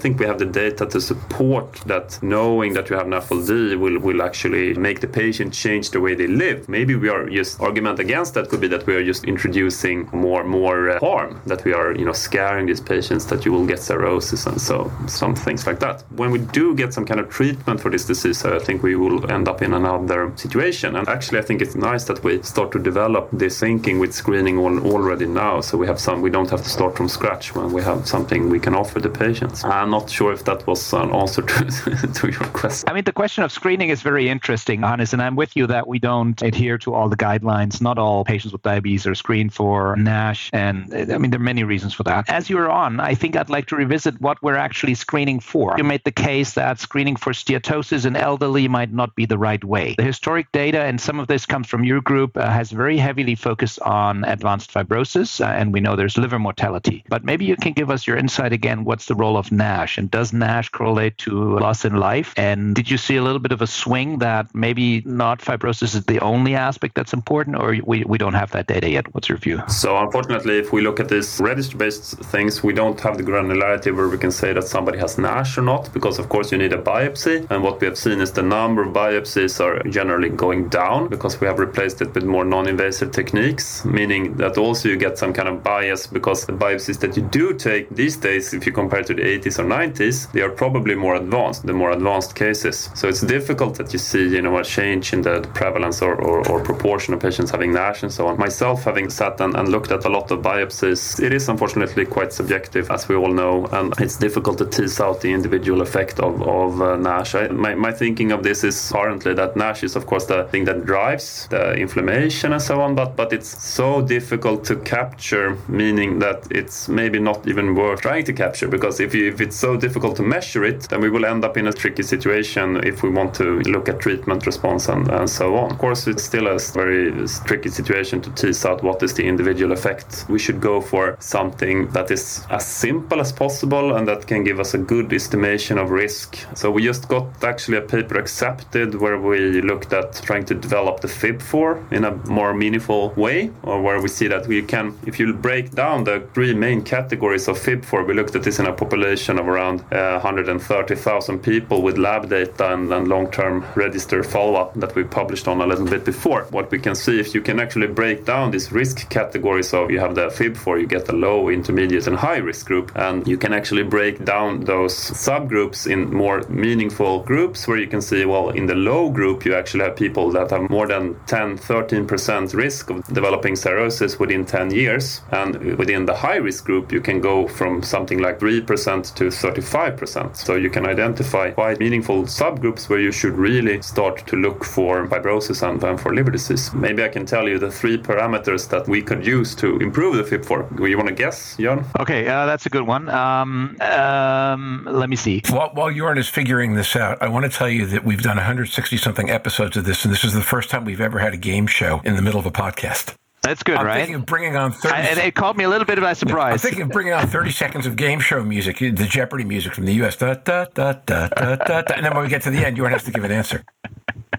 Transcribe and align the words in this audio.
think 0.00 0.18
we 0.18 0.26
have 0.26 0.38
the 0.38 0.46
data 0.46 0.86
to 0.86 1.00
support 1.00 1.72
that. 1.86 2.18
Knowing 2.22 2.72
that 2.74 2.90
you 2.90 2.96
have 2.96 3.06
NAFLD 3.06 3.78
will 3.78 3.98
will 4.00 4.22
actually 4.22 4.74
make 4.74 5.00
the 5.00 5.08
patient 5.08 5.52
change 5.54 5.90
the 5.90 6.00
way 6.00 6.14
they 6.14 6.26
live. 6.26 6.68
Maybe 6.68 6.94
we 6.94 7.08
are 7.08 7.28
just 7.28 7.60
argument 7.60 7.98
against 8.00 8.34
that 8.34 8.48
could 8.48 8.60
be 8.60 8.68
that 8.68 8.86
we 8.86 8.94
are 8.94 9.04
just 9.04 9.24
introducing 9.24 10.08
more 10.12 10.44
more 10.44 10.90
uh, 10.90 10.98
harm 10.98 11.40
that 11.46 11.64
we 11.64 11.72
are 11.72 11.92
you 11.94 12.04
know 12.04 12.12
scaring 12.12 12.66
these 12.66 12.80
patients 12.80 13.26
that 13.26 13.44
you 13.44 13.52
will 13.52 13.66
get 13.66 13.80
cirrhosis 13.80 14.46
and 14.46 14.60
so 14.60 14.90
some 15.06 15.34
things 15.34 15.66
like 15.66 15.80
that. 15.80 16.04
When 16.10 16.30
we 16.30 16.38
do 16.38 16.74
get 16.74 16.87
some 16.92 17.06
kind 17.06 17.20
of 17.20 17.28
treatment 17.28 17.80
for 17.80 17.90
this 17.90 18.04
disease, 18.04 18.44
I 18.44 18.58
think 18.58 18.82
we 18.82 18.96
will 18.96 19.30
end 19.30 19.48
up 19.48 19.62
in 19.62 19.72
another 19.74 20.32
situation. 20.36 20.96
And 20.96 21.08
actually, 21.08 21.38
I 21.38 21.42
think 21.42 21.62
it's 21.62 21.74
nice 21.74 22.04
that 22.04 22.22
we 22.24 22.42
start 22.42 22.72
to 22.72 22.78
develop 22.78 23.28
this 23.32 23.58
thinking 23.60 23.98
with 23.98 24.14
screening 24.14 24.58
all, 24.58 24.78
already 24.92 25.26
now, 25.26 25.60
so 25.60 25.76
we 25.78 25.86
have 25.86 26.00
some. 26.00 26.22
We 26.22 26.30
don't 26.30 26.50
have 26.50 26.62
to 26.62 26.68
start 26.68 26.96
from 26.96 27.08
scratch 27.08 27.54
when 27.54 27.72
we 27.72 27.82
have 27.82 28.06
something 28.06 28.48
we 28.48 28.60
can 28.60 28.74
offer 28.74 29.00
the 29.00 29.10
patients. 29.10 29.64
I'm 29.64 29.90
not 29.90 30.10
sure 30.10 30.32
if 30.32 30.44
that 30.44 30.66
was 30.66 30.92
an 30.92 31.10
answer 31.10 31.42
to, 31.42 32.12
to 32.14 32.28
your 32.28 32.46
question. 32.60 32.88
I 32.88 32.92
mean, 32.92 33.04
the 33.04 33.12
question 33.12 33.44
of 33.44 33.52
screening 33.52 33.90
is 33.90 34.02
very 34.02 34.28
interesting, 34.28 34.82
Hannes, 34.82 35.12
and 35.12 35.22
I'm 35.22 35.36
with 35.36 35.56
you 35.56 35.66
that 35.66 35.86
we 35.86 35.98
don't 35.98 36.40
adhere 36.42 36.78
to 36.78 36.94
all 36.94 37.08
the 37.08 37.16
guidelines. 37.16 37.80
Not 37.80 37.98
all 37.98 38.24
patients 38.24 38.52
with 38.52 38.62
diabetes 38.62 39.06
are 39.06 39.14
screened 39.14 39.52
for 39.52 39.96
NASH, 39.96 40.50
and 40.52 40.92
I 40.94 41.18
mean, 41.18 41.30
there 41.30 41.40
are 41.40 41.42
many 41.42 41.64
reasons 41.64 41.94
for 41.94 42.02
that. 42.04 42.28
As 42.28 42.48
you're 42.50 42.70
on, 42.70 43.00
I 43.00 43.14
think 43.14 43.36
I'd 43.36 43.50
like 43.50 43.66
to 43.68 43.76
revisit 43.76 44.20
what 44.20 44.42
we're 44.42 44.56
actually 44.56 44.94
screening 44.94 45.40
for. 45.40 45.74
You 45.76 45.84
made 45.84 46.04
the 46.04 46.12
case 46.12 46.54
that 46.78 46.82
screening 46.82 47.16
for 47.16 47.32
steatosis 47.32 48.06
in 48.06 48.16
elderly 48.16 48.68
might 48.68 48.92
not 48.92 49.14
be 49.14 49.26
the 49.26 49.38
right 49.38 49.62
way. 49.64 49.94
The 49.98 50.04
historic 50.04 50.50
data, 50.52 50.82
and 50.82 51.00
some 51.00 51.20
of 51.20 51.26
this 51.26 51.46
comes 51.46 51.66
from 51.66 51.84
your 51.84 52.00
group, 52.00 52.36
uh, 52.36 52.50
has 52.50 52.70
very 52.70 52.96
heavily 52.96 53.34
focused 53.34 53.80
on 53.80 54.24
advanced 54.24 54.72
fibrosis, 54.72 55.40
uh, 55.40 55.48
and 55.48 55.72
we 55.72 55.80
know 55.80 55.96
there's 55.96 56.16
liver 56.16 56.38
mortality. 56.38 57.04
But 57.08 57.24
maybe 57.24 57.44
you 57.44 57.56
can 57.56 57.72
give 57.72 57.90
us 57.90 58.06
your 58.06 58.16
insight 58.16 58.52
again. 58.52 58.84
What's 58.84 59.06
the 59.06 59.14
role 59.14 59.36
of 59.36 59.50
NASH, 59.50 59.98
and 59.98 60.10
does 60.10 60.32
NASH 60.32 60.68
correlate 60.70 61.18
to 61.18 61.58
loss 61.58 61.84
in 61.84 61.96
life? 61.96 62.32
And 62.36 62.74
did 62.74 62.90
you 62.90 62.98
see 62.98 63.16
a 63.16 63.22
little 63.22 63.40
bit 63.40 63.52
of 63.52 63.62
a 63.62 63.66
swing 63.66 64.18
that 64.18 64.54
maybe 64.54 65.02
not 65.04 65.40
fibrosis 65.40 65.94
is 65.94 66.04
the 66.04 66.20
only 66.20 66.54
aspect 66.54 66.94
that's 66.94 67.12
important, 67.12 67.56
or 67.56 67.76
we, 67.84 68.04
we 68.04 68.18
don't 68.18 68.34
have 68.34 68.50
that 68.52 68.66
data 68.66 68.88
yet? 68.88 69.12
What's 69.14 69.28
your 69.28 69.38
view? 69.38 69.62
So, 69.68 69.96
unfortunately, 69.98 70.58
if 70.58 70.72
we 70.72 70.80
look 70.82 71.00
at 71.00 71.08
these 71.08 71.40
register 71.40 71.76
based 71.76 72.18
things, 72.32 72.62
we 72.62 72.72
don't 72.72 73.00
have 73.00 73.16
the 73.18 73.24
granularity 73.24 73.94
where 73.94 74.08
we 74.08 74.18
can 74.18 74.30
say 74.30 74.52
that 74.52 74.64
somebody 74.64 74.98
has 74.98 75.18
NASH 75.18 75.58
or 75.58 75.62
not, 75.62 75.92
because 75.92 76.18
of 76.18 76.28
course 76.28 76.52
you 76.52 76.58
need 76.58 76.67
a 76.72 76.78
biopsy. 76.78 77.46
And 77.50 77.62
what 77.62 77.80
we 77.80 77.86
have 77.86 77.98
seen 77.98 78.20
is 78.20 78.32
the 78.32 78.42
number 78.42 78.82
of 78.82 78.92
biopsies 78.92 79.60
are 79.60 79.82
generally 79.88 80.28
going 80.28 80.68
down 80.68 81.08
because 81.08 81.40
we 81.40 81.46
have 81.46 81.58
replaced 81.58 82.00
it 82.00 82.14
with 82.14 82.24
more 82.24 82.44
non 82.44 82.68
invasive 82.68 83.12
techniques, 83.12 83.84
meaning 83.84 84.34
that 84.36 84.58
also 84.58 84.88
you 84.88 84.96
get 84.96 85.18
some 85.18 85.32
kind 85.32 85.48
of 85.48 85.62
bias 85.62 86.06
because 86.06 86.46
the 86.46 86.52
biopsies 86.52 86.98
that 87.00 87.16
you 87.16 87.22
do 87.22 87.54
take 87.54 87.88
these 87.90 88.16
days, 88.16 88.52
if 88.54 88.66
you 88.66 88.72
compare 88.72 89.02
to 89.02 89.14
the 89.14 89.22
80s 89.22 89.58
or 89.58 89.64
90s, 89.64 90.30
they 90.32 90.42
are 90.42 90.50
probably 90.50 90.94
more 90.94 91.16
advanced, 91.16 91.66
the 91.66 91.72
more 91.72 91.92
advanced 91.92 92.34
cases. 92.34 92.90
So 92.94 93.08
it's 93.08 93.22
difficult 93.22 93.76
that 93.76 93.92
you 93.92 93.98
see, 93.98 94.28
you 94.28 94.42
know, 94.42 94.58
a 94.58 94.64
change 94.64 95.12
in 95.12 95.22
the 95.22 95.40
prevalence 95.54 96.02
or, 96.02 96.14
or, 96.14 96.48
or 96.48 96.62
proportion 96.62 97.14
of 97.14 97.20
patients 97.20 97.50
having 97.50 97.72
NASH 97.72 98.02
and 98.02 98.12
so 98.12 98.26
on. 98.26 98.38
Myself, 98.38 98.84
having 98.84 99.10
sat 99.10 99.40
and, 99.40 99.54
and 99.56 99.68
looked 99.68 99.90
at 99.90 100.04
a 100.04 100.08
lot 100.08 100.30
of 100.30 100.40
biopsies, 100.40 101.22
it 101.22 101.32
is 101.32 101.48
unfortunately 101.48 102.04
quite 102.06 102.32
subjective, 102.32 102.90
as 102.90 103.08
we 103.08 103.16
all 103.16 103.32
know, 103.32 103.66
and 103.66 103.94
it's 104.00 104.16
difficult 104.16 104.58
to 104.58 104.66
tease 104.66 105.00
out 105.00 105.20
the 105.20 105.32
individual 105.32 105.82
effect 105.82 106.20
of, 106.20 106.42
of 106.42 106.57
of 106.64 106.80
uh, 106.80 106.96
NASH. 106.96 107.34
I, 107.34 107.48
my, 107.48 107.74
my 107.74 107.92
thinking 107.92 108.32
of 108.32 108.42
this 108.42 108.64
is 108.64 108.90
currently 108.92 109.34
that 109.34 109.56
NASH 109.56 109.82
is, 109.84 109.96
of 109.96 110.06
course, 110.06 110.26
the 110.26 110.44
thing 110.44 110.64
that 110.64 110.84
drives 110.84 111.46
the 111.48 111.74
inflammation 111.74 112.52
and 112.52 112.62
so 112.62 112.80
on, 112.80 112.94
but, 112.94 113.16
but 113.16 113.32
it's 113.32 113.62
so 113.62 114.02
difficult 114.02 114.64
to 114.64 114.76
capture, 114.76 115.56
meaning 115.68 116.18
that 116.18 116.46
it's 116.50 116.88
maybe 116.88 117.18
not 117.18 117.46
even 117.46 117.74
worth 117.74 118.00
trying 118.00 118.24
to 118.24 118.32
capture 118.32 118.68
because 118.68 119.00
if, 119.00 119.14
you, 119.14 119.28
if 119.28 119.40
it's 119.40 119.56
so 119.56 119.76
difficult 119.76 120.16
to 120.16 120.22
measure 120.22 120.64
it, 120.64 120.88
then 120.88 121.00
we 121.00 121.10
will 121.10 121.24
end 121.24 121.44
up 121.44 121.56
in 121.56 121.66
a 121.66 121.72
tricky 121.72 122.02
situation 122.02 122.82
if 122.84 123.02
we 123.02 123.10
want 123.10 123.34
to 123.34 123.60
look 123.60 123.88
at 123.88 124.00
treatment 124.00 124.46
response 124.46 124.88
and, 124.88 125.08
and 125.08 125.28
so 125.28 125.56
on. 125.56 125.70
Of 125.70 125.78
course, 125.78 126.06
it's 126.06 126.22
still 126.22 126.46
a 126.46 126.58
very 126.58 127.12
tricky 127.44 127.70
situation 127.70 128.20
to 128.22 128.30
tease 128.30 128.64
out 128.64 128.82
what 128.82 129.02
is 129.02 129.14
the 129.14 129.24
individual 129.24 129.72
effect. 129.72 130.26
We 130.28 130.38
should 130.38 130.60
go 130.60 130.80
for 130.80 131.16
something 131.20 131.88
that 131.88 132.10
is 132.10 132.44
as 132.50 132.66
simple 132.66 133.20
as 133.20 133.32
possible 133.32 133.96
and 133.96 134.06
that 134.08 134.26
can 134.26 134.44
give 134.44 134.60
us 134.60 134.74
a 134.74 134.78
good 134.78 135.12
estimation 135.12 135.78
of 135.78 135.90
risk. 135.90 136.37
So 136.54 136.70
we 136.70 136.82
just 136.82 137.08
got 137.08 137.42
actually 137.44 137.78
a 137.78 137.82
paper 137.82 138.18
accepted 138.18 138.94
where 138.94 139.18
we 139.18 139.60
looked 139.62 139.92
at 139.92 140.14
trying 140.22 140.44
to 140.46 140.54
develop 140.54 141.00
the 141.00 141.08
FIB4 141.08 141.92
in 141.92 142.04
a 142.04 142.12
more 142.28 142.54
meaningful 142.54 143.10
way, 143.10 143.50
or 143.62 143.80
where 143.82 144.00
we 144.00 144.08
see 144.08 144.28
that 144.28 144.46
we 144.46 144.62
can, 144.62 144.98
if 145.06 145.18
you 145.18 145.32
break 145.32 145.72
down 145.72 146.04
the 146.04 146.26
three 146.34 146.54
main 146.54 146.82
categories 146.82 147.48
of 147.48 147.58
FIB4, 147.58 148.06
we 148.06 148.14
looked 148.14 148.34
at 148.34 148.42
this 148.42 148.58
in 148.58 148.66
a 148.66 148.72
population 148.72 149.38
of 149.38 149.48
around 149.48 149.80
uh, 149.92 150.20
130,000 150.20 151.38
people 151.38 151.82
with 151.82 151.98
lab 151.98 152.28
data 152.28 152.74
and, 152.74 152.92
and 152.92 153.08
long-term 153.08 153.64
register 153.74 154.22
follow-up 154.22 154.74
that 154.74 154.94
we 154.94 155.04
published 155.04 155.48
on 155.48 155.60
a 155.60 155.66
little 155.66 155.86
bit 155.86 156.04
before. 156.04 156.44
What 156.50 156.70
we 156.70 156.78
can 156.78 156.94
see 156.94 157.18
if 157.18 157.34
you 157.34 157.40
can 157.40 157.58
actually 157.60 157.86
break 157.86 158.24
down 158.24 158.50
these 158.50 158.70
risk 158.70 159.08
categories 159.08 159.68
so 159.68 159.88
you 159.88 160.00
have 160.00 160.14
the 160.14 160.28
FIB4, 160.28 160.80
you 160.80 160.86
get 160.86 161.06
the 161.06 161.14
low, 161.14 161.48
intermediate, 161.48 162.06
and 162.06 162.16
high 162.16 162.36
risk 162.36 162.66
group, 162.66 162.92
and 162.96 163.26
you 163.26 163.38
can 163.38 163.52
actually 163.52 163.82
break 163.82 164.24
down 164.24 164.64
those 164.64 164.94
subgroups 164.94 165.90
in 165.90 166.12
more 166.12 166.27
meaningful 166.48 167.20
groups 167.20 167.66
where 167.66 167.78
you 167.78 167.86
can 167.86 168.00
see, 168.00 168.24
well, 168.24 168.50
in 168.50 168.66
the 168.66 168.74
low 168.74 169.10
group, 169.10 169.44
you 169.44 169.54
actually 169.54 169.84
have 169.84 169.96
people 169.96 170.30
that 170.32 170.50
have 170.50 170.68
more 170.70 170.86
than 170.86 171.16
10, 171.26 171.58
13% 171.58 172.54
risk 172.54 172.90
of 172.90 173.04
developing 173.06 173.56
cirrhosis 173.56 174.18
within 174.18 174.44
10 174.44 174.70
years. 174.70 175.20
And 175.30 175.76
within 175.76 176.06
the 176.06 176.14
high 176.14 176.36
risk 176.36 176.64
group, 176.64 176.92
you 176.92 177.00
can 177.00 177.20
go 177.20 177.48
from 177.48 177.82
something 177.82 178.18
like 178.18 178.38
3% 178.38 179.14
to 179.14 179.24
35%. 179.24 180.36
So 180.36 180.54
you 180.54 180.70
can 180.70 180.86
identify 180.86 181.50
quite 181.50 181.80
meaningful 181.80 182.24
subgroups 182.24 182.88
where 182.88 183.00
you 183.00 183.12
should 183.12 183.34
really 183.34 183.82
start 183.82 184.26
to 184.26 184.36
look 184.36 184.64
for 184.64 185.06
fibrosis 185.06 185.68
and, 185.68 185.82
and 185.82 186.00
for 186.00 186.14
liver 186.14 186.30
disease. 186.30 186.72
Maybe 186.74 187.02
I 187.02 187.08
can 187.08 187.26
tell 187.26 187.48
you 187.48 187.58
the 187.58 187.70
three 187.70 187.98
parameters 187.98 188.68
that 188.68 188.88
we 188.88 189.02
could 189.02 189.26
use 189.26 189.54
to 189.56 189.78
improve 189.78 190.16
the 190.16 190.22
FIB4. 190.22 190.76
Do 190.76 190.86
you 190.86 190.96
want 190.96 191.08
to 191.08 191.14
guess, 191.14 191.56
Jörn? 191.56 191.84
Okay, 192.00 192.26
uh, 192.28 192.46
that's 192.46 192.66
a 192.66 192.70
good 192.70 192.86
one. 192.86 193.08
Um, 193.08 193.76
um, 193.80 194.88
let 194.90 195.08
me 195.08 195.16
see. 195.16 195.42
While, 195.50 195.70
while 195.74 195.90
Jorn 196.18 196.20
is 196.20 196.28
figuring 196.28 196.74
this 196.74 196.96
out, 196.96 197.22
I 197.22 197.28
want 197.28 197.44
to 197.44 197.50
tell 197.50 197.68
you 197.68 197.86
that 197.86 198.04
we've 198.04 198.22
done 198.22 198.36
160 198.36 198.96
something 198.96 199.30
episodes 199.30 199.76
of 199.76 199.84
this, 199.84 200.04
and 200.04 200.12
this 200.12 200.24
is 200.24 200.32
the 200.32 200.42
first 200.42 200.68
time 200.68 200.84
we've 200.84 201.00
ever 201.00 201.20
had 201.20 201.32
a 201.32 201.36
game 201.36 201.66
show 201.66 202.00
in 202.04 202.16
the 202.16 202.22
middle 202.22 202.40
of 202.40 202.46
a 202.46 202.50
podcast. 202.50 203.14
That's 203.42 203.62
good, 203.62 203.76
I'm 203.76 203.86
right? 203.86 203.98
thinking 203.98 204.16
of 204.16 204.26
bringing 204.26 204.56
on 204.56 204.72
30 204.72 204.94
I, 204.94 205.00
and 205.02 205.18
it 205.20 205.36
caught 205.36 205.56
me 205.56 205.62
a 205.62 205.68
little 205.68 205.86
bit 205.86 206.00
by 206.00 206.14
surprise. 206.14 206.52
I'm 206.54 206.58
thinking 206.58 206.82
of 206.82 206.88
bringing 206.88 207.12
on 207.12 207.28
30 207.28 207.50
seconds 207.52 207.86
of 207.86 207.94
game 207.94 208.18
show 208.18 208.42
music, 208.42 208.78
the 208.78 209.06
Jeopardy 209.08 209.44
music 209.44 209.74
from 209.74 209.86
the 209.86 209.94
U.S. 209.94 210.16
Da, 210.16 210.34
da, 210.34 210.66
da, 210.74 210.94
da, 211.06 211.28
da, 211.28 211.56
da, 211.56 211.82
da. 211.82 211.94
And 211.94 212.04
then 212.04 212.14
when 212.14 212.24
we 212.24 212.28
get 212.28 212.42
to 212.42 212.50
the 212.50 212.66
end, 212.66 212.76
Jorn 212.76 212.90
have 212.90 213.04
to 213.04 213.12
give 213.12 213.22
an 213.22 213.30
answer. 213.30 213.64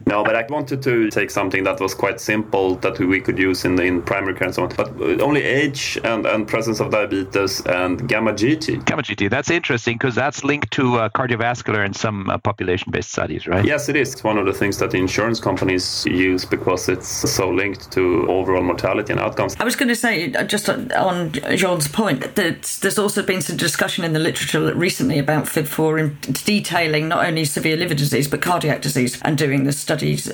No, 0.09 0.23
but 0.23 0.35
I 0.35 0.43
wanted 0.49 0.81
to 0.81 1.11
take 1.11 1.29
something 1.29 1.63
that 1.65 1.79
was 1.79 1.93
quite 1.93 2.19
simple 2.19 2.75
that 2.77 2.97
we 2.97 3.21
could 3.21 3.37
use 3.37 3.63
in 3.63 3.79
in 3.79 4.01
primary 4.01 4.33
care 4.33 4.47
and 4.47 4.55
so 4.55 4.63
on. 4.63 4.69
But 4.75 5.21
only 5.21 5.43
age 5.43 5.99
and, 6.03 6.25
and 6.25 6.47
presence 6.47 6.79
of 6.79 6.89
diabetes 6.89 7.63
and 7.67 8.09
gamma 8.09 8.33
GT. 8.33 8.85
Gamma 8.85 9.03
GT. 9.03 9.29
That's 9.29 9.51
interesting 9.51 9.97
because 9.99 10.15
that's 10.15 10.43
linked 10.43 10.71
to 10.71 10.95
uh, 10.95 11.09
cardiovascular 11.09 11.85
in 11.85 11.93
some 11.93 12.27
uh, 12.27 12.39
population-based 12.39 13.11
studies, 13.11 13.45
right? 13.45 13.63
Yes, 13.63 13.87
it 13.87 13.95
is. 13.95 14.13
It's 14.13 14.23
one 14.23 14.39
of 14.39 14.47
the 14.47 14.53
things 14.53 14.79
that 14.79 14.89
the 14.89 14.97
insurance 14.97 15.39
companies 15.39 16.05
use 16.07 16.43
because 16.43 16.89
it's 16.89 17.07
so 17.07 17.47
linked 17.51 17.91
to 17.91 18.27
overall 18.27 18.63
mortality 18.63 19.13
and 19.13 19.21
outcomes. 19.21 19.55
I 19.59 19.63
was 19.63 19.75
going 19.75 19.89
to 19.89 19.95
say, 19.95 20.33
uh, 20.33 20.43
just 20.43 20.69
on 20.69 21.29
Jörn's 21.61 21.87
point, 21.87 22.35
that 22.35 22.63
there's 22.81 22.97
also 22.97 23.21
been 23.21 23.43
some 23.43 23.57
discussion 23.57 24.03
in 24.03 24.13
the 24.13 24.19
literature 24.19 24.73
recently 24.73 25.19
about 25.19 25.45
FIB4 25.45 25.99
in 25.99 26.17
detailing 26.33 27.07
not 27.09 27.23
only 27.27 27.45
severe 27.45 27.77
liver 27.77 27.93
disease 27.93 28.27
but 28.27 28.41
cardiac 28.41 28.81
disease 28.81 29.21
and 29.21 29.37
doing 29.37 29.65
the 29.65 29.71